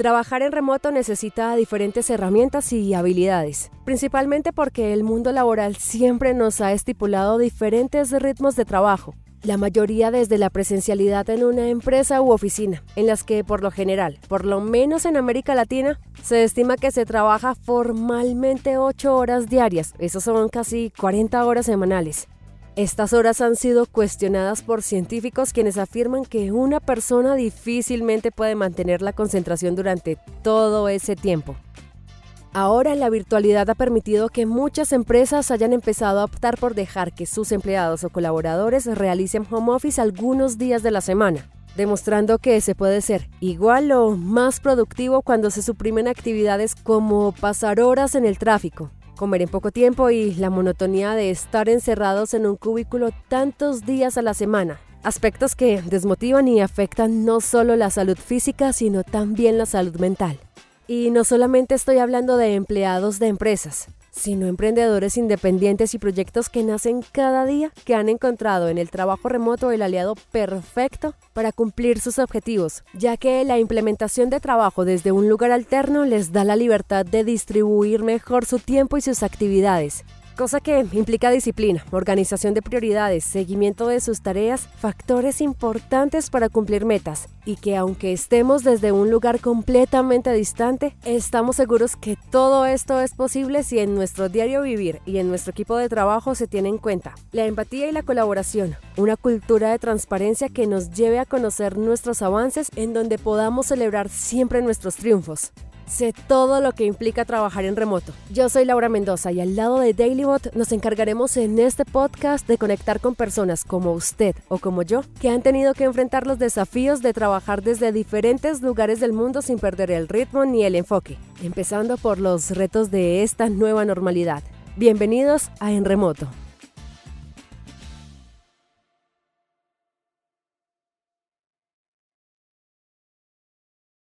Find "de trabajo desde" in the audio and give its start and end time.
74.28-75.10